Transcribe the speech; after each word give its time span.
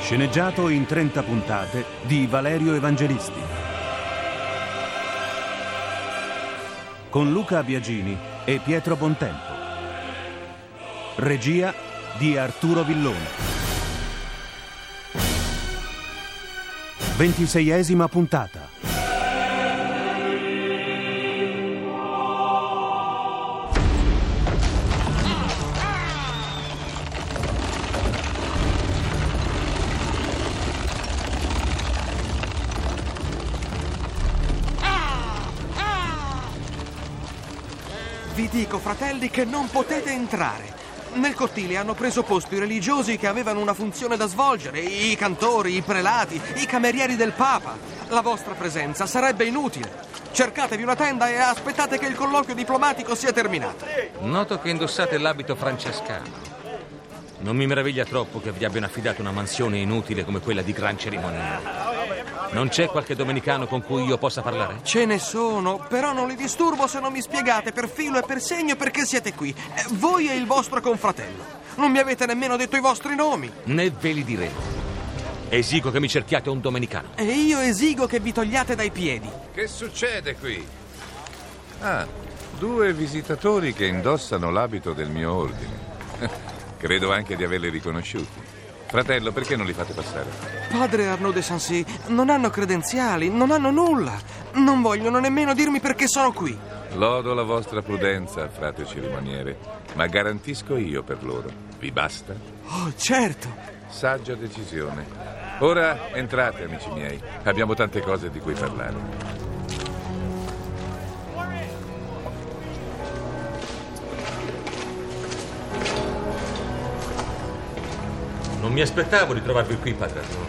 Sceneggiato 0.00 0.68
in 0.70 0.86
30 0.86 1.22
puntate 1.22 1.84
di 2.02 2.26
Valerio 2.26 2.74
Evangelisti. 2.74 3.40
Con 7.08 7.30
Luca 7.30 7.62
Biagini 7.62 8.16
e 8.44 8.58
Pietro 8.64 8.96
Bontempo. 8.96 9.52
Regia 11.16 11.72
di 12.18 12.36
Arturo 12.36 12.82
Villone. 12.82 13.48
Ventiseiesima 17.16 18.08
puntata. 18.08 18.59
Dico, 38.60 38.78
fratelli, 38.78 39.30
che 39.30 39.46
non 39.46 39.70
potete 39.70 40.10
entrare. 40.10 40.78
Nel 41.14 41.34
cortile 41.34 41.78
hanno 41.78 41.94
preso 41.94 42.22
posto 42.22 42.54
i 42.54 42.58
religiosi 42.58 43.16
che 43.16 43.26
avevano 43.26 43.58
una 43.60 43.72
funzione 43.72 44.16
da 44.16 44.26
svolgere, 44.26 44.80
i 44.80 45.16
cantori, 45.16 45.76
i 45.76 45.80
prelati, 45.80 46.40
i 46.56 46.66
camerieri 46.66 47.16
del 47.16 47.32
Papa. 47.32 47.76
La 48.08 48.20
vostra 48.20 48.52
presenza 48.52 49.06
sarebbe 49.06 49.44
inutile. 49.44 50.08
Cercatevi 50.30 50.82
una 50.82 50.94
tenda 50.94 51.28
e 51.28 51.36
aspettate 51.36 51.98
che 51.98 52.06
il 52.06 52.14
colloquio 52.14 52.54
diplomatico 52.54 53.14
sia 53.14 53.32
terminato. 53.32 53.86
Noto 54.20 54.60
che 54.60 54.68
indossate 54.68 55.16
l'abito 55.16 55.56
francescano. 55.56 56.48
Non 57.38 57.56
mi 57.56 57.66
meraviglia 57.66 58.04
troppo 58.04 58.40
che 58.40 58.52
vi 58.52 58.66
abbiano 58.66 58.86
affidato 58.86 59.22
una 59.22 59.32
mansione 59.32 59.78
inutile 59.78 60.24
come 60.24 60.40
quella 60.40 60.60
di 60.60 60.72
gran 60.72 60.98
cerimonia. 60.98 61.89
Non 62.52 62.68
c'è 62.68 62.88
qualche 62.88 63.14
domenicano 63.14 63.66
con 63.66 63.80
cui 63.82 64.04
io 64.04 64.18
possa 64.18 64.42
parlare? 64.42 64.80
Ce 64.82 65.04
ne 65.04 65.20
sono, 65.20 65.86
però 65.88 66.12
non 66.12 66.26
li 66.26 66.34
disturbo 66.34 66.88
se 66.88 66.98
non 66.98 67.12
mi 67.12 67.20
spiegate 67.20 67.70
per 67.70 67.88
filo 67.88 68.18
e 68.18 68.22
per 68.26 68.40
segno 68.40 68.74
perché 68.74 69.04
siete 69.06 69.32
qui. 69.34 69.54
Eh, 69.74 69.84
Voi 69.90 70.28
e 70.28 70.34
il 70.34 70.46
vostro 70.46 70.80
confratello. 70.80 71.58
Non 71.76 71.92
mi 71.92 71.98
avete 71.98 72.26
nemmeno 72.26 72.56
detto 72.56 72.76
i 72.76 72.80
vostri 72.80 73.14
nomi. 73.14 73.50
Né 73.64 73.90
ve 73.90 74.10
li 74.12 74.24
diremo. 74.24 74.78
Esigo 75.48 75.92
che 75.92 76.00
mi 76.00 76.08
cerchiate 76.08 76.50
un 76.50 76.60
domenicano. 76.60 77.10
E 77.14 77.24
io 77.24 77.60
esigo 77.60 78.06
che 78.06 78.18
vi 78.18 78.32
togliate 78.32 78.74
dai 78.74 78.90
piedi. 78.90 79.30
Che 79.54 79.66
succede 79.68 80.34
qui? 80.34 80.66
Ah, 81.80 82.06
due 82.58 82.92
visitatori 82.92 83.72
che 83.72 83.86
indossano 83.86 84.50
l'abito 84.50 84.92
del 84.92 85.08
mio 85.08 85.32
ordine. 85.32 85.78
Credo 86.78 87.12
anche 87.12 87.36
di 87.36 87.44
averli 87.44 87.68
riconosciuti. 87.68 88.49
Fratello, 88.90 89.30
perché 89.30 89.54
non 89.54 89.66
li 89.66 89.72
fate 89.72 89.92
passare? 89.92 90.28
Padre 90.68 91.06
Arnaud 91.06 91.32
de 91.32 91.42
Sansy, 91.42 91.84
non 92.08 92.28
hanno 92.28 92.50
credenziali, 92.50 93.30
non 93.30 93.52
hanno 93.52 93.70
nulla. 93.70 94.18
Non 94.54 94.82
vogliono 94.82 95.20
nemmeno 95.20 95.54
dirmi 95.54 95.78
perché 95.78 96.08
sono 96.08 96.32
qui. 96.32 96.58
Lodo 96.94 97.32
la 97.32 97.44
vostra 97.44 97.82
prudenza, 97.82 98.48
frate 98.48 98.84
cerimoniere, 98.84 99.56
ma 99.94 100.06
garantisco 100.08 100.76
io 100.76 101.04
per 101.04 101.22
loro. 101.22 101.48
Vi 101.78 101.92
basta? 101.92 102.34
Oh, 102.66 102.92
certo. 102.96 103.46
Saggia 103.86 104.34
decisione. 104.34 105.06
Ora 105.60 106.10
entrate, 106.12 106.64
amici 106.64 106.90
miei. 106.90 107.20
Abbiamo 107.44 107.74
tante 107.74 108.00
cose 108.00 108.28
di 108.28 108.40
cui 108.40 108.54
parlare. 108.54 109.49
Mi 118.80 118.86
aspettavo 118.86 119.34
di 119.34 119.42
trovarvi 119.42 119.76
qui, 119.76 119.92
padre. 119.92 120.20
Arnaud. 120.20 120.48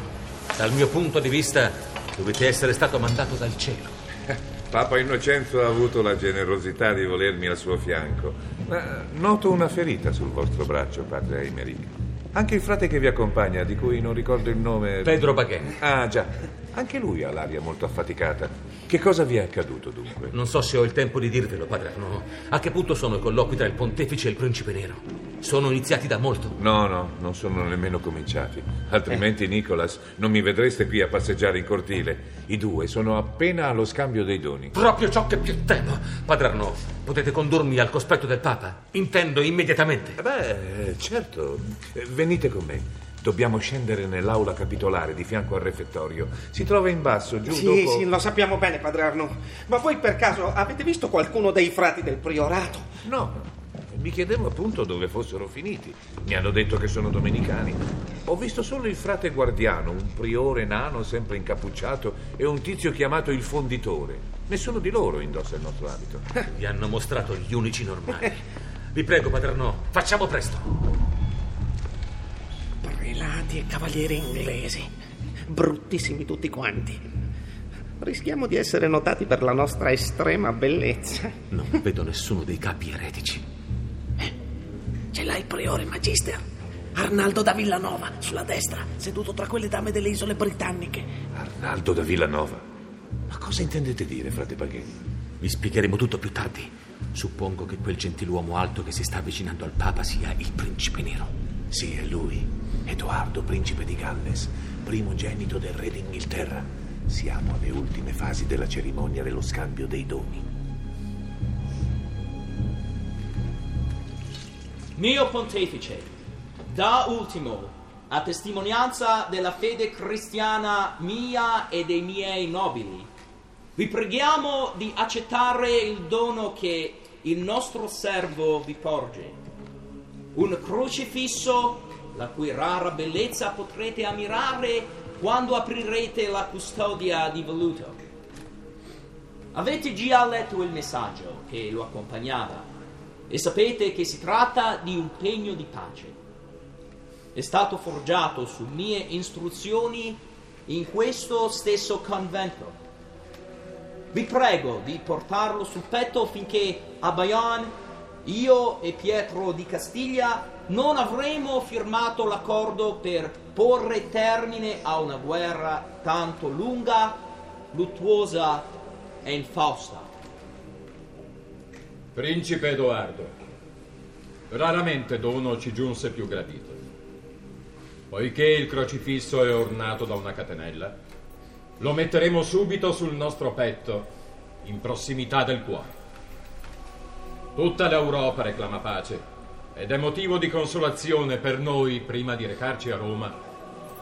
Dal 0.56 0.72
mio 0.72 0.88
punto 0.88 1.19
di 1.19 1.28
vista, 1.28 1.69
dovete 2.16 2.47
essere 2.47 2.72
stato 2.72 2.97
mandato 2.97 3.36
dal 3.36 3.58
cielo. 3.58 3.90
Papa 4.72 4.97
Innocenzo 5.00 5.62
ha 5.62 5.68
avuto 5.68 6.02
la 6.02 6.16
generosità 6.16 6.94
di 6.94 7.03
volermi 7.03 7.47
al 7.47 7.58
suo 7.58 7.75
fianco. 7.75 8.34
Ma 8.68 9.03
noto 9.16 9.52
una 9.52 9.68
ferita 9.68 10.14
sul 10.14 10.30
vostro 10.30 10.64
braccio, 10.64 11.02
padre 11.02 11.42
Eimerick. 11.42 11.86
Anche 12.31 12.56
il 12.56 12.62
frate 12.62 12.88
che 12.88 13.00
vi 13.00 13.08
accompagna, 13.08 13.66
di 13.66 13.75
cui 13.75 14.00
non 14.00 14.14
ricordo 14.14 14.50
il 14.50 14.56
nome. 14.56 15.02
Pedro 15.02 15.34
Baghen. 15.34 15.75
Ah, 15.80 16.08
già. 16.08 16.25
Anche 16.72 17.00
lui 17.00 17.24
ha 17.24 17.34
l'aria 17.34 17.59
molto 17.59 17.84
affaticata. 17.84 18.48
Che 18.91 19.00
cosa 19.00 19.24
vi 19.24 19.38
è 19.38 19.44
accaduto 19.44 19.90
dunque? 19.90 20.28
Non 20.34 20.47
so 20.47 20.59
se 20.59 20.75
ho 20.75 20.84
il 20.84 20.91
tempo 20.91 21.18
di 21.18 21.29
dirvelo, 21.29 21.66
padre 21.66 21.94
Arnaud. 21.94 22.24
A 22.50 22.59
che 22.59 22.72
punto 22.72 22.94
sono 22.94 23.16
i 23.16 23.19
colloqui 23.22 23.56
tra 23.56 23.66
il 23.66 23.72
pontefice 23.72 24.28
e 24.28 24.31
il 24.31 24.35
principe 24.35 24.74
nero? 24.74 24.96
Sono 25.40 25.69
iniziati 25.69 26.07
da 26.07 26.18
molto. 26.18 26.53
No, 26.57 26.88
no, 26.88 27.12
non 27.22 27.34
sono 27.34 27.66
nemmeno 27.66 28.00
cominciati. 28.00 28.62
Altrimenti, 28.90 29.47
Nicholas, 29.47 29.97
non 30.18 30.30
mi 30.30 30.41
vedreste 30.41 30.88
qui 30.88 31.00
a 31.00 31.07
passeggiare 31.07 31.59
in 31.59 31.63
cortile. 31.63 32.18
I 32.47 32.57
due 32.57 32.88
sono 32.88 33.18
appena 33.18 33.68
allo 33.68 33.85
scambio 33.85 34.25
dei 34.25 34.41
doni. 34.41 34.72
Proprio 34.72 35.09
ciò 35.09 35.25
che 35.25 35.38
più 35.38 35.63
temo. 35.63 35.97
Padre 36.25 36.47
Arnaud, 36.47 36.75
potete 37.06 37.31
condurmi 37.31 37.80
al 37.80 37.90
cospetto 37.90 38.28
del 38.28 38.40
Papa? 38.40 38.88
Intendo 38.91 39.40
immediatamente. 39.40 40.16
Eh 40.18 40.22
Beh, 40.22 40.96
certo. 40.97 41.57
Eh, 41.94 42.06
Venite 42.09 42.50
con 42.50 42.66
me. 42.66 43.00
Dobbiamo 43.21 43.59
scendere 43.59 44.07
nell'aula 44.07 44.53
capitolare 44.53 45.13
di 45.13 45.23
fianco 45.23 45.55
al 45.55 45.61
refettorio. 45.61 46.27
Si 46.49 46.63
trova 46.63 46.89
in 46.89 47.03
basso, 47.03 47.39
giù 47.39 47.51
Sì, 47.51 47.63
dopo... 47.65 47.97
sì, 47.97 48.05
lo 48.05 48.17
sappiamo 48.17 48.57
bene, 48.57 48.79
padre 48.79 49.03
Arnaud. 49.03 49.29
Ma 49.67 49.77
voi 49.77 49.97
per 49.97 50.15
caso 50.15 50.51
avete 50.51 50.83
visto 50.83 51.07
qualcuno 51.07 51.51
dei 51.51 51.69
frati 51.69 52.01
del 52.01 52.15
priorato? 52.15 52.79
No, 53.03 53.41
mi 54.01 54.09
chiedevo 54.09 54.47
appunto 54.47 54.83
dove 54.83 55.07
fossero 55.07 55.47
finiti. 55.47 55.93
Mi 56.25 56.33
hanno 56.33 56.49
detto 56.49 56.77
che 56.77 56.87
sono 56.87 57.11
domenicani. 57.11 57.75
Ho 58.25 58.35
visto 58.35 58.63
solo 58.63 58.87
il 58.87 58.95
frate 58.95 59.29
guardiano, 59.29 59.91
un 59.91 60.13
priore 60.15 60.65
nano 60.65 61.03
sempre 61.03 61.38
incappucciato 61.38 62.13
e 62.35 62.45
un 62.45 62.59
tizio 62.61 62.91
chiamato 62.91 63.29
il 63.29 63.43
fonditore. 63.43 64.17
Nessuno 64.47 64.79
di 64.79 64.89
loro 64.89 65.19
indossa 65.19 65.55
il 65.55 65.61
nostro 65.61 65.88
abito. 65.88 66.19
Vi 66.57 66.65
hanno 66.65 66.88
mostrato 66.88 67.35
gli 67.35 67.53
unici 67.53 67.83
normali. 67.83 68.31
Vi 68.93 69.03
prego, 69.03 69.29
padre 69.29 69.49
Arnaud, 69.49 69.75
facciamo 69.91 70.25
presto. 70.25 71.00
Prelati 73.51 73.57
e 73.57 73.66
cavalieri 73.67 74.17
inglesi. 74.17 74.89
Bruttissimi 75.47 76.23
tutti 76.23 76.47
quanti. 76.47 76.97
Rischiamo 78.00 78.47
di 78.47 78.56
essere 78.56 78.88
notati 78.88 79.25
per 79.25 79.44
la 79.44 79.51
nostra 79.51 79.91
estrema 79.91 80.53
bellezza. 80.53 81.29
Non 81.50 81.67
vedo 81.84 82.03
nessuno 82.03 82.44
dei 82.44 82.57
capi 82.57 82.91
eretici. 82.91 83.44
Ce 85.12 85.23
l'ha 85.23 85.35
il 85.35 85.44
priore 85.45 85.84
Magister. 85.84 86.39
Arnaldo 86.94 87.41
da 87.41 87.53
Villanova, 87.53 88.12
sulla 88.19 88.44
destra, 88.44 88.85
seduto 88.95 89.34
tra 89.34 89.47
quelle 89.47 89.68
dame 89.68 89.91
delle 89.91 90.09
isole 90.09 90.35
britanniche. 90.35 91.03
Arnaldo 91.33 91.91
da 91.91 92.03
Villanova. 92.03 92.59
Ma 93.28 93.38
cosa 93.38 93.62
intendete 93.62 94.06
dire, 94.06 94.31
frate 94.31 94.56
Baghetti? 94.56 95.09
Vi 95.39 95.50
spiegheremo 95.50 95.97
tutto 95.97 96.18
più 96.18 96.31
tardi. 96.31 96.69
Suppongo 97.12 97.66
che 97.66 97.78
quel 97.78 97.97
gentiluomo 97.97 98.56
alto 98.56 98.83
che 98.83 98.94
si 98.94 99.03
sta 99.03 99.18
avvicinando 99.18 99.66
al 99.66 99.72
Papa 99.72 100.03
sia 100.03 100.33
il 100.38 100.51
principe 100.53 101.01
nero. 101.01 101.50
Sì, 101.71 101.95
è 101.95 102.01
lui, 102.01 102.45
Edoardo, 102.83 103.43
principe 103.43 103.85
di 103.85 103.95
Galles, 103.95 104.49
primogenito 104.83 105.57
del 105.57 105.71
re 105.71 105.89
d'Inghilterra. 105.89 106.61
Siamo 107.05 107.53
alle 107.53 107.69
ultime 107.69 108.12
fasi 108.12 108.45
della 108.45 108.68
cerimonia 108.68 109.23
dello 109.23 109.39
scambio 109.39 109.88
dei 109.88 110.06
doni. 110.06 110.44
Mio 114.95 115.29
pontefice, 115.29 116.01
da 116.73 117.06
ultimo, 117.07 117.69
a 118.09 118.21
testimonianza 118.21 119.27
della 119.29 119.53
fede 119.53 119.91
cristiana 119.91 120.97
mia 121.00 121.69
e 121.69 121.85
dei 121.85 122.01
miei 122.01 122.50
nobili, 122.50 123.06
vi 123.75 123.88
preghiamo 123.88 124.74
di 124.75 124.91
accettare 124.94 125.74
il 125.77 126.01
dono 126.01 126.51
che 126.51 127.00
il 127.21 127.39
nostro 127.39 127.88
servo 127.88 128.59
vi 128.59 128.74
porge. 128.74 129.40
Un 130.33 130.57
crocifisso 130.63 131.89
la 132.16 132.28
cui 132.28 132.51
rara 132.51 132.92
bellezza 132.92 133.50
potrete 133.50 134.06
ammirare 134.06 134.86
quando 135.19 135.56
aprirete 135.56 136.28
la 136.30 136.45
custodia 136.45 137.30
di 137.30 137.44
voluto. 137.44 138.10
Avete 139.54 139.94
già 139.94 140.25
letto 140.25 140.62
il 140.63 140.72
messaggio 140.72 141.44
che 141.50 141.69
lo 141.69 141.83
accompagnava 141.83 142.63
e 143.28 143.38
sapete 143.38 143.92
che 143.92 144.06
si 144.06 144.19
tratta 144.19 144.78
di 144.78 144.95
un 144.95 145.10
pegno 145.18 145.54
di 145.54 145.66
pace. 145.66 146.13
È 147.34 147.42
stato 147.42 147.77
forgiato 147.77 148.45
su 148.45 148.66
mie 148.66 149.00
istruzioni 149.00 150.18
in 150.66 150.89
questo 150.89 151.50
stesso 151.50 152.00
convento. 152.00 152.80
Vi 154.12 154.24
prego 154.24 154.81
di 154.84 155.00
portarlo 155.04 155.63
sul 155.63 155.84
petto 155.88 156.25
finché 156.25 156.80
a 157.00 157.12
Bayonne 157.12 157.89
io 158.25 158.81
e 158.81 158.94
Pietro 158.94 159.51
di 159.51 159.65
Castiglia 159.65 160.59
non 160.68 160.97
avremo 160.97 161.59
firmato 161.62 162.25
l'accordo 162.25 162.95
per 162.95 163.31
porre 163.53 164.09
termine 164.09 164.79
a 164.81 165.00
una 165.00 165.18
guerra 165.18 166.00
tanto 166.03 166.47
lunga, 166.47 167.15
luttuosa 167.71 168.63
e 169.23 169.33
infausta. 169.33 170.00
Principe 172.13 172.69
Edoardo, 172.69 173.27
raramente 174.50 175.19
dono 175.19 175.57
ci 175.57 175.74
giunse 175.74 176.12
più 176.12 176.27
gradito. 176.27 176.69
Poiché 178.09 178.45
il 178.45 178.67
crocifisso 178.67 179.44
è 179.44 179.53
ornato 179.53 180.06
da 180.06 180.15
una 180.15 180.33
catenella, 180.33 180.94
lo 181.77 181.94
metteremo 181.94 182.44
subito 182.44 182.91
sul 182.91 183.15
nostro 183.15 183.53
petto, 183.53 184.19
in 184.65 184.79
prossimità 184.79 185.44
del 185.44 185.63
cuore. 185.63 186.00
Tutta 187.53 187.89
l'Europa 187.89 188.44
reclama 188.44 188.77
pace 188.77 189.19
ed 189.74 189.92
è 189.92 189.98
motivo 189.98 190.38
di 190.38 190.50
consolazione 190.50 191.36
per 191.36 191.59
noi, 191.59 192.00
prima 192.00 192.36
di 192.36 192.45
recarci 192.45 192.92
a 192.92 192.95
Roma, 192.95 193.33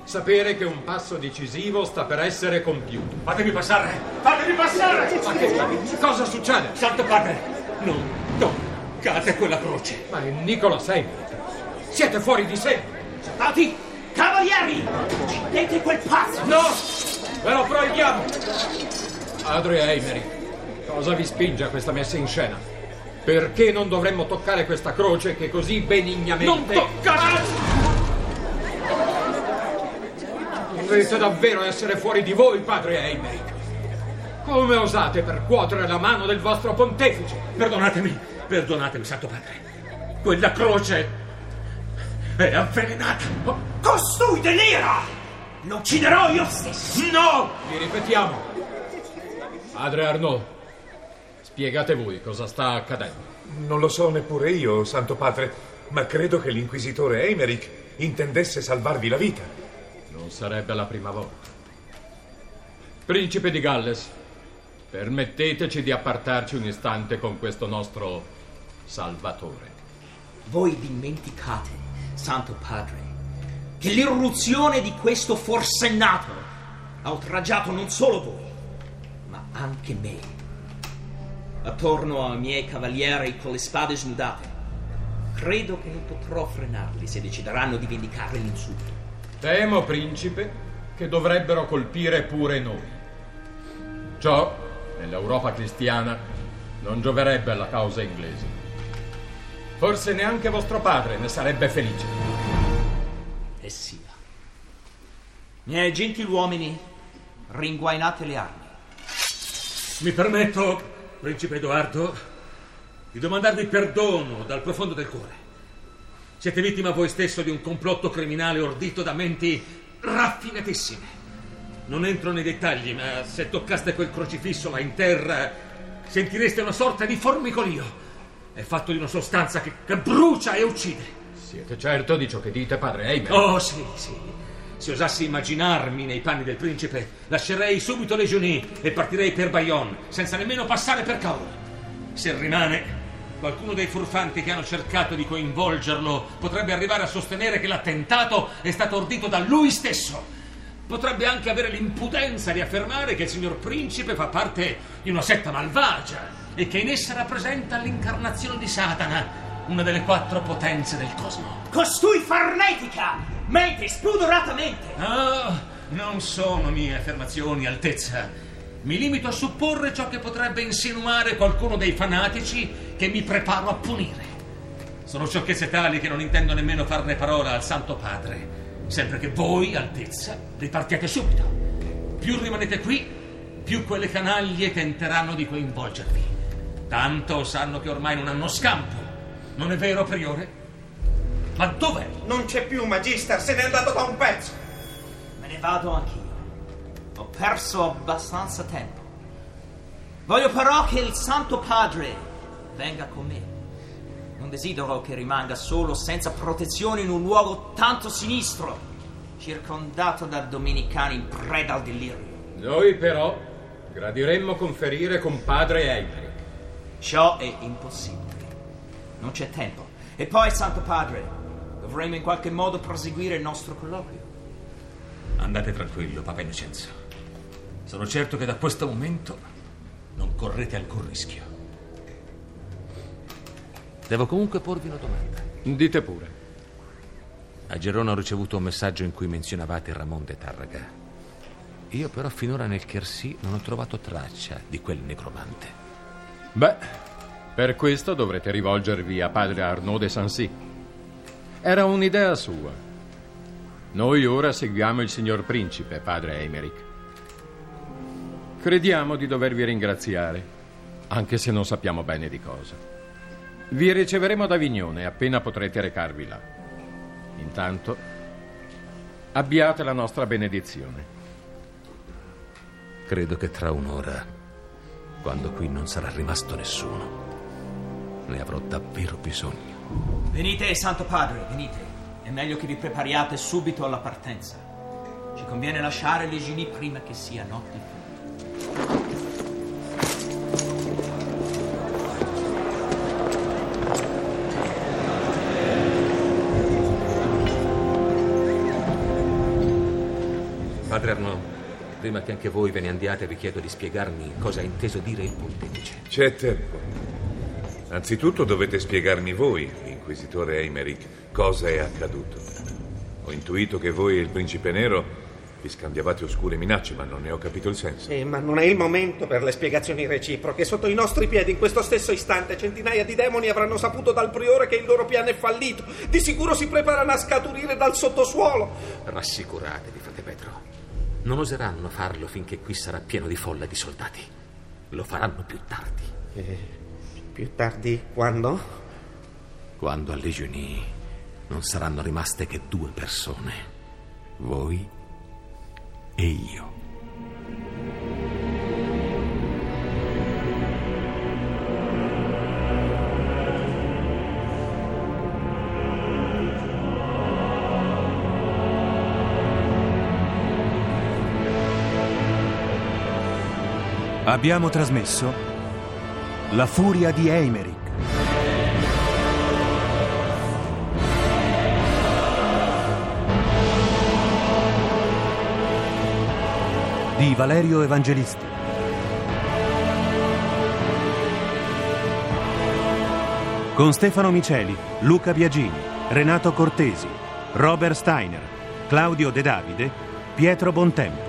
sapere 0.03 0.55
che 0.55 0.65
un 0.65 0.83
passo 0.83 1.15
decisivo 1.15 1.83
sta 1.83 2.03
per 2.03 2.19
essere 2.19 2.61
compiuto. 2.61 3.15
Fatemi 3.23 3.51
passare! 3.51 3.99
Fatemi 4.21 4.53
passare! 4.53 5.19
Ma 5.23 5.33
che 5.33 5.97
cosa 5.99 6.25
succede? 6.25 6.69
Santo 6.73 7.03
Padre, 7.05 7.39
non 7.79 7.97
toccate 8.37 9.35
quella 9.35 9.57
croce. 9.57 10.05
Ma 10.11 10.23
è 10.23 10.29
Nicola 10.29 10.77
sei. 10.77 11.03
Siete 11.89 12.19
fuori 12.19 12.45
di 12.45 12.55
sé! 12.55 12.79
Stati, 13.19 13.75
cavalieri! 14.13 14.87
Uccidete 15.23 15.81
quel 15.81 15.99
pazzo! 16.07 16.45
No! 16.45 16.61
Ve 17.43 17.51
lo 17.51 17.63
proibbiamo! 17.63 18.25
Padre 19.41 19.91
Emery, 19.91 20.21
cosa 20.85 21.15
vi 21.15 21.25
spinge 21.25 21.63
a 21.63 21.69
questa 21.69 21.91
messa 21.91 22.15
in 22.15 22.27
scena? 22.27 22.68
Perché 23.29 23.71
non 23.71 23.87
dovremmo 23.87 24.25
toccare 24.25 24.65
questa 24.65 24.91
croce 24.91 25.35
che 25.37 25.51
così 25.51 25.81
benignamente... 25.81 26.45
Non 26.45 26.65
toccare! 26.65 27.43
Dovreste 30.73 31.17
davvero 31.19 31.61
essere 31.63 31.95
fuori 31.97 32.23
di 32.23 32.33
voi, 32.33 32.57
padre 32.61 33.11
Emery. 33.11 33.39
Come 34.45 34.75
osate 34.77 35.21
percuotere 35.21 35.87
la 35.87 35.99
mano 35.99 36.25
del 36.25 36.39
vostro 36.39 36.73
pontefice? 36.73 37.39
Perdonatemi, 37.55 38.17
perdonatemi, 38.47 39.05
Santo 39.05 39.27
Padre. 39.27 40.17
Quella 40.23 40.51
croce 40.51 41.09
è 42.35 42.55
avvelenata. 42.55 43.25
Costui 43.79 44.41
delira! 44.41 45.01
Lo 45.61 45.75
ucciderò 45.75 46.31
io 46.31 46.45
stesso! 46.45 46.99
No! 47.11 47.51
Vi 47.69 47.77
ripetiamo. 47.77 48.41
Padre 49.71 50.07
Arnaud, 50.07 50.41
spiegate 51.59 51.93
voi 51.93 52.21
cosa 52.21 52.47
sta 52.47 52.71
accadendo. 52.71 53.21
Non 53.67 53.81
lo 53.81 53.89
so 53.89 54.09
neppure 54.09 54.49
io, 54.49 54.85
Santo 54.85 55.15
Padre, 55.15 55.53
ma 55.89 56.05
credo 56.05 56.39
che 56.39 56.51
l'inquisitore 56.51 57.27
Eimerick 57.27 57.69
intendesse 57.97 58.61
salvarvi 58.61 59.09
la 59.09 59.17
vita. 59.17 59.41
Non 60.11 60.31
sarebbe 60.31 60.73
la 60.73 60.85
prima 60.85 61.11
volta. 61.11 61.49
Principe 63.03 63.51
di 63.51 63.59
Galles, 63.59 64.09
permetteteci 64.89 65.83
di 65.83 65.91
appartarci 65.91 66.55
un 66.55 66.63
istante 66.63 67.19
con 67.19 67.37
questo 67.37 67.67
nostro 67.67 68.23
Salvatore. 68.85 69.69
Voi 70.45 70.79
dimenticate, 70.79 71.71
Santo 72.13 72.55
Padre, 72.65 73.01
che 73.79 73.91
l'irruzione 73.91 74.81
di 74.81 74.93
questo 74.93 75.35
forsennato 75.35 76.31
ha 77.01 77.11
oltraggiato 77.11 77.71
non 77.71 77.89
solo 77.89 78.23
voi, 78.23 78.51
ma 79.27 79.43
anche 79.51 79.93
me. 79.93 80.39
Attorno 81.63 82.31
ai 82.31 82.39
miei 82.39 82.65
cavalieri 82.65 83.37
con 83.37 83.51
le 83.51 83.57
spade 83.57 83.95
snudate, 83.95 84.47
credo 85.35 85.79
che 85.81 85.89
non 85.89 86.05
potrò 86.05 86.45
frenarli 86.45 87.05
se 87.05 87.21
decideranno 87.21 87.77
di 87.77 87.85
vendicare 87.85 88.37
l'insulto. 88.37 88.91
Temo, 89.39 89.83
principe, 89.83 90.51
che 90.95 91.07
dovrebbero 91.07 91.65
colpire 91.65 92.23
pure 92.23 92.59
noi. 92.59 92.97
Ciò, 94.19 94.53
nell'Europa 94.99 95.53
cristiana, 95.53 96.17
non 96.81 97.01
gioverebbe 97.01 97.51
alla 97.51 97.69
causa 97.69 98.01
inglese. 98.01 98.45
Forse 99.77 100.13
neanche 100.13 100.49
vostro 100.49 100.81
padre 100.81 101.17
ne 101.17 101.29
sarebbe 101.29 101.69
felice. 101.69 102.05
E 103.61 103.69
sia. 103.69 103.97
Miei 105.63 105.93
gentiluomini, 105.93 106.77
ringuainate 107.51 108.25
le 108.25 108.35
armi. 108.35 108.67
Mi 109.99 110.11
permetto, 110.11 110.81
principe 111.19 111.57
Edoardo, 111.57 112.15
di 113.11 113.19
domandarvi 113.19 113.65
perdono 113.65 114.43
dal 114.45 114.61
profondo 114.61 114.93
del 114.93 115.09
cuore. 115.09 115.47
Siete 116.37 116.61
vittima 116.61 116.91
voi 116.91 117.09
stesso 117.09 117.41
di 117.41 117.49
un 117.49 117.61
complotto 117.61 118.09
criminale 118.09 118.59
ordito 118.61 119.03
da 119.03 119.13
menti 119.13 119.61
raffinatissime. 119.99 121.17
Non 121.87 122.05
entro 122.05 122.31
nei 122.31 122.43
dettagli, 122.43 122.93
ma 122.93 123.23
se 123.25 123.49
toccaste 123.49 123.93
quel 123.93 124.11
crocifisso 124.11 124.69
là 124.69 124.79
in 124.79 124.93
terra, 124.93 125.51
sentireste 126.07 126.61
una 126.61 126.71
sorta 126.71 127.05
di 127.05 127.15
formicolio. 127.15 128.07
È 128.53 128.61
fatto 128.61 128.91
di 128.91 128.97
una 128.97 129.07
sostanza 129.07 129.61
che, 129.61 129.73
che 129.85 129.97
brucia 129.97 130.53
e 130.53 130.63
uccide. 130.63 131.17
Siete 131.33 131.77
certo 131.77 132.15
di 132.15 132.29
ciò 132.29 132.39
che 132.39 132.51
dite, 132.51 132.77
padre 132.77 133.05
Eimerick? 133.05 133.33
Oh, 133.33 133.59
sì, 133.59 133.83
sì. 133.95 134.11
Se 134.79 134.93
osassi 134.93 135.25
immaginarmi 135.25 136.05
nei 136.05 136.21
panni 136.21 136.45
del 136.45 136.55
principe, 136.55 137.09
lascerei 137.27 137.81
subito 137.81 138.15
le 138.15 138.25
Jeunie 138.25 138.65
e 138.79 138.91
partirei 138.91 139.33
per 139.33 139.49
Bayonne, 139.49 139.97
senza 140.07 140.37
nemmeno 140.37 140.63
passare 140.63 141.03
per 141.03 141.17
Cahors. 141.17 141.51
Se 142.13 142.33
rimane, 142.33 142.83
qualcuno 143.41 143.73
dei 143.73 143.87
furfanti 143.87 144.41
che 144.41 144.51
hanno 144.51 144.63
cercato 144.63 145.15
di 145.15 145.27
coinvolgerlo 145.27 146.29
potrebbe 146.39 146.71
arrivare 146.71 147.03
a 147.03 147.07
sostenere 147.07 147.59
che 147.59 147.67
l'attentato 147.67 148.51
è 148.61 148.71
stato 148.71 148.95
ordito 148.95 149.27
da 149.27 149.39
lui 149.39 149.69
stesso. 149.69 150.37
Potrebbe 150.87 151.25
anche 151.25 151.49
avere 151.49 151.71
l'impudenza 151.71 152.53
di 152.53 152.61
affermare 152.61 153.15
che 153.15 153.23
il 153.23 153.29
signor 153.29 153.57
principe 153.57 154.15
fa 154.15 154.27
parte 154.27 154.77
di 155.03 155.09
una 155.09 155.21
setta 155.21 155.51
malvagia 155.51 156.29
e 156.55 156.67
che 156.69 156.77
in 156.77 156.87
essa 156.87 157.13
rappresenta 157.13 157.77
l'incarnazione 157.79 158.57
di 158.57 158.67
Satana, 158.67 159.27
una 159.67 159.83
delle 159.83 160.03
quattro 160.03 160.41
potenze 160.41 160.95
del 160.95 161.13
cosmo. 161.15 161.63
Costui 161.69 162.19
farnetica! 162.19 163.38
Mente 163.49 163.87
spudoratamente! 163.87 164.93
Ah, 164.97 165.59
non 165.89 166.21
sono 166.21 166.69
mie 166.69 166.95
affermazioni, 166.95 167.65
Altezza. 167.65 168.29
Mi 168.83 168.99
limito 168.99 169.27
a 169.27 169.31
supporre 169.31 169.91
ciò 169.91 170.07
che 170.07 170.19
potrebbe 170.19 170.61
insinuare 170.61 171.35
qualcuno 171.35 171.75
dei 171.75 171.93
fanatici 171.93 172.71
che 172.95 173.07
mi 173.07 173.23
preparo 173.23 173.69
a 173.69 173.73
punire. 173.73 174.23
Sono 175.03 175.25
sciocchezze 175.25 175.67
tali 175.71 175.99
che 175.99 176.07
non 176.07 176.21
intendo 176.21 176.53
nemmeno 176.53 176.85
farne 176.85 177.15
parola 177.15 177.53
al 177.53 177.63
Santo 177.63 177.95
Padre, 177.95 178.47
sempre 178.85 179.17
che 179.17 179.29
voi, 179.29 179.75
Altezza, 179.75 180.37
ripartiate 180.59 181.07
subito. 181.07 181.43
Più 182.19 182.37
rimanete 182.37 182.79
qui, 182.79 183.03
più 183.63 183.83
quelle 183.83 184.11
canaglie 184.11 184.71
tenteranno 184.71 185.33
di 185.33 185.47
coinvolgervi. 185.47 186.23
Tanto 186.87 187.43
sanno 187.43 187.79
che 187.81 187.89
ormai 187.89 188.15
non 188.15 188.27
hanno 188.27 188.47
scampo. 188.47 188.95
Non 189.55 189.71
è 189.71 189.75
vero, 189.75 190.03
Priore? 190.03 190.58
Ma 191.59 191.67
dov'è? 191.67 192.07
Non 192.25 192.45
c'è 192.45 192.65
più, 192.65 192.85
Magister, 192.85 193.41
se 193.41 193.53
n'è 193.53 193.63
andato 193.63 193.91
da 193.91 194.03
un 194.03 194.15
pezzo. 194.15 194.53
Me 195.41 195.47
ne 195.47 195.57
vado 195.59 195.91
anch'io. 195.91 196.21
Ho 197.17 197.25
perso 197.25 197.83
abbastanza 197.83 198.63
tempo. 198.63 199.01
Voglio 200.23 200.49
però 200.51 200.85
che 200.85 200.99
il 200.99 201.13
Santo 201.13 201.59
Padre 201.59 202.15
venga 202.77 203.07
con 203.07 203.25
me. 203.25 203.41
Non 204.37 204.49
desidero 204.49 205.01
che 205.01 205.15
rimanga 205.15 205.55
solo 205.55 205.95
senza 205.95 206.31
protezione 206.31 207.01
in 207.01 207.09
un 207.09 207.23
luogo 207.23 207.73
tanto 207.75 208.07
sinistro, 208.07 208.79
circondato 209.37 210.27
da 210.27 210.39
domenicani 210.39 211.15
in 211.15 211.27
preda 211.27 211.73
al 211.73 211.83
delirio. 211.83 212.25
Noi 212.55 212.95
però 212.95 213.37
gradiremmo 213.91 214.55
conferire 214.55 215.19
con 215.19 215.43
padre 215.43 215.93
Eimerick. 215.93 216.31
Ciò 216.99 217.35
è 217.35 217.53
impossibile. 217.59 218.47
Non 219.19 219.31
c'è 219.31 219.49
tempo. 219.49 219.87
E 220.15 220.25
poi, 220.25 220.51
Santo 220.51 220.81
Padre, 220.81 221.38
dovremo 221.89 222.13
in 222.13 222.21
qualche 222.21 222.51
modo 222.51 222.79
proseguire 222.79 223.35
il 223.35 223.41
nostro 223.41 223.73
colloquio. 223.73 224.21
Andate 225.37 225.71
tranquillo, 225.71 226.21
Papa 226.21 226.41
Innocenzo. 226.41 226.87
Sono 227.83 228.05
certo 228.05 228.37
che 228.37 228.45
da 228.45 228.55
questo 228.55 228.85
momento 228.85 229.35
non 230.13 230.35
correte 230.35 230.75
alcun 230.75 231.07
rischio. 231.07 231.41
Devo 234.07 234.27
comunque 234.27 234.59
porvi 234.59 234.87
una 234.87 234.97
domanda. 234.97 235.41
Dite 235.63 236.01
pure. 236.03 236.37
A 237.69 237.77
Gerona 237.79 238.11
ho 238.11 238.15
ricevuto 238.15 238.57
un 238.57 238.63
messaggio 238.63 239.03
in 239.03 239.11
cui 239.11 239.25
menzionavate 239.27 239.91
Ramon 239.91 240.25
de 240.25 240.37
Tarraga. 240.37 240.87
Io 241.89 242.09
però 242.09 242.29
finora 242.29 242.67
nel 242.67 242.85
Chersi 242.85 243.35
non 243.41 243.53
ho 243.53 243.59
trovato 243.61 243.97
traccia 243.97 244.59
di 244.67 244.79
quel 244.79 244.99
necromante. 244.99 245.67
Beh, 246.53 246.75
per 247.55 247.75
questo 247.75 248.13
dovrete 248.13 248.51
rivolgervi 248.51 249.21
a 249.21 249.29
padre 249.29 249.63
Arnaud 249.63 250.01
de 250.01 250.09
Sancy. 250.09 250.67
Era 251.61 251.83
un'idea 251.83 252.35
sua. 252.35 252.71
Noi 253.91 254.25
ora 254.25 254.53
seguiamo 254.53 255.01
il 255.01 255.09
signor 255.09 255.43
principe, 255.43 255.99
padre 255.99 256.39
Emerick. 256.39 256.83
Crediamo 258.61 259.17
di 259.17 259.27
dovervi 259.27 259.65
ringraziare, 259.65 260.41
anche 261.07 261.37
se 261.37 261.51
non 261.51 261.65
sappiamo 261.65 262.03
bene 262.03 262.29
di 262.29 262.39
cosa. 262.39 262.75
Vi 263.69 263.91
riceveremo 263.91 264.45
ad 264.45 264.51
Avignone 264.53 265.05
appena 265.05 265.41
potrete 265.41 265.81
recarvi 265.81 266.27
là. 266.27 266.39
Intanto, 267.39 267.97
abbiate 269.33 269.83
la 269.83 269.93
nostra 269.93 270.25
benedizione. 270.25 271.17
Credo 273.05 273.35
che 273.35 273.51
tra 273.51 273.71
un'ora, 273.71 274.25
quando 275.21 275.51
qui 275.51 275.67
non 275.67 275.87
sarà 275.87 276.09
rimasto 276.09 276.55
nessuno, 276.55 277.27
ne 278.27 278.39
avrò 278.39 278.59
davvero 278.59 279.17
bisogno. 279.17 279.78
Venite, 280.31 280.73
Santo 280.75 281.03
Padre, 281.03 281.45
venite. 281.49 281.77
È 282.23 282.29
meglio 282.29 282.57
che 282.57 282.67
vi 282.67 282.75
prepariate 282.75 283.37
subito 283.37 283.85
alla 283.85 283.97
partenza. 283.97 284.55
Ci 285.35 285.43
conviene 285.45 285.81
lasciare 285.81 286.27
le 286.27 286.37
genie 286.37 286.67
prima 286.67 287.01
che 287.01 287.13
sia 287.13 287.43
notte. 287.43 287.77
Padre 300.87 301.11
Arnaud, 301.11 301.39
prima 301.99 302.21
che 302.21 302.31
anche 302.31 302.49
voi 302.49 302.71
ve 302.71 302.81
ne 302.81 302.89
andiate, 302.89 303.27
vi 303.27 303.35
chiedo 303.35 303.59
di 303.59 303.69
spiegarmi 303.69 304.33
cosa 304.39 304.59
ha 304.61 304.63
inteso 304.63 304.99
dire 304.99 305.23
il 305.23 305.33
pontefice. 305.33 305.93
C'è 306.07 306.35
tempo. 306.35 307.08
Anzitutto 307.91 308.43
dovete 308.43 308.79
spiegarmi 308.79 309.33
voi, 309.33 309.69
inquisitore 309.85 310.59
Eimerick, 310.59 311.31
cosa 311.31 311.69
è 311.69 311.79
accaduto. 311.79 312.37
Ho 313.23 313.31
intuito 313.31 313.79
che 313.79 313.89
voi 313.89 314.17
e 314.17 314.21
il 314.21 314.29
principe 314.29 314.71
nero 314.71 315.27
vi 315.61 315.69
scambiavate 315.69 316.23
oscure 316.23 316.55
minacce, 316.55 316.93
ma 316.93 317.03
non 317.03 317.23
ne 317.23 317.31
ho 317.31 317.39
capito 317.39 317.67
il 317.67 317.75
senso. 317.75 318.11
Eh, 318.11 318.23
ma 318.23 318.37
non 318.37 318.59
è 318.59 318.63
il 318.63 318.77
momento 318.77 319.25
per 319.25 319.41
le 319.41 319.51
spiegazioni 319.51 320.05
reciproche. 320.05 320.65
Sotto 320.65 320.87
i 320.87 320.93
nostri 320.93 321.27
piedi, 321.27 321.51
in 321.51 321.57
questo 321.57 321.81
stesso 321.81 322.11
istante, 322.11 322.57
centinaia 322.57 323.03
di 323.03 323.15
demoni 323.15 323.49
avranno 323.49 323.75
saputo 323.75 324.11
dal 324.11 324.29
priore 324.29 324.67
che 324.67 324.75
il 324.75 324.85
loro 324.85 325.05
piano 325.05 325.29
è 325.29 325.35
fallito. 325.35 325.83
Di 326.09 326.19
sicuro 326.19 326.53
si 326.53 326.67
preparano 326.67 327.11
a 327.11 327.17
scaturire 327.17 327.75
dal 327.75 327.95
sottosuolo. 327.95 328.71
Rassicuratevi, 329.05 329.99
frate 329.99 330.21
Petro. 330.21 330.61
Non 331.23 331.39
oseranno 331.39 331.89
farlo 331.89 332.27
finché 332.27 332.59
qui 332.59 332.75
sarà 332.75 333.01
pieno 333.03 333.27
di 333.27 333.35
folla 333.35 333.65
di 333.65 333.75
soldati. 333.75 334.21
Lo 334.89 335.03
faranno 335.03 335.43
più 335.45 335.59
tardi. 335.67 336.03
Eh, 336.35 336.78
più 337.39 337.55
tardi 337.55 338.01
quando? 338.13 338.59
Quando 339.77 340.11
a 340.11 340.15
Legionie 340.17 340.81
non 341.47 341.63
saranno 341.63 342.01
rimaste 342.01 342.45
che 342.45 342.59
due 342.67 342.89
persone. 342.89 343.53
Voi 344.39 344.85
e 346.15 346.25
io. 346.25 346.67
Abbiamo 364.25 364.67
trasmesso 364.67 365.48
La 366.53 366.65
furia 366.65 367.11
di 367.11 367.29
Eimerick. 367.29 367.75
Di 377.17 377.35
Valerio 377.35 377.83
Evangelisti. 377.83 378.45
Con 383.75 383.93
Stefano 383.93 384.31
Miceli, 384.31 384.75
Luca 385.01 385.31
Biagini, 385.33 385.69
Renato 386.07 386.51
Cortesi, 386.53 387.07
Robert 387.53 387.93
Steiner, 387.93 388.41
Claudio 388.87 389.29
De 389.29 389.43
Davide, 389.43 389.91
Pietro 390.33 390.71
Bontempo. 390.71 391.28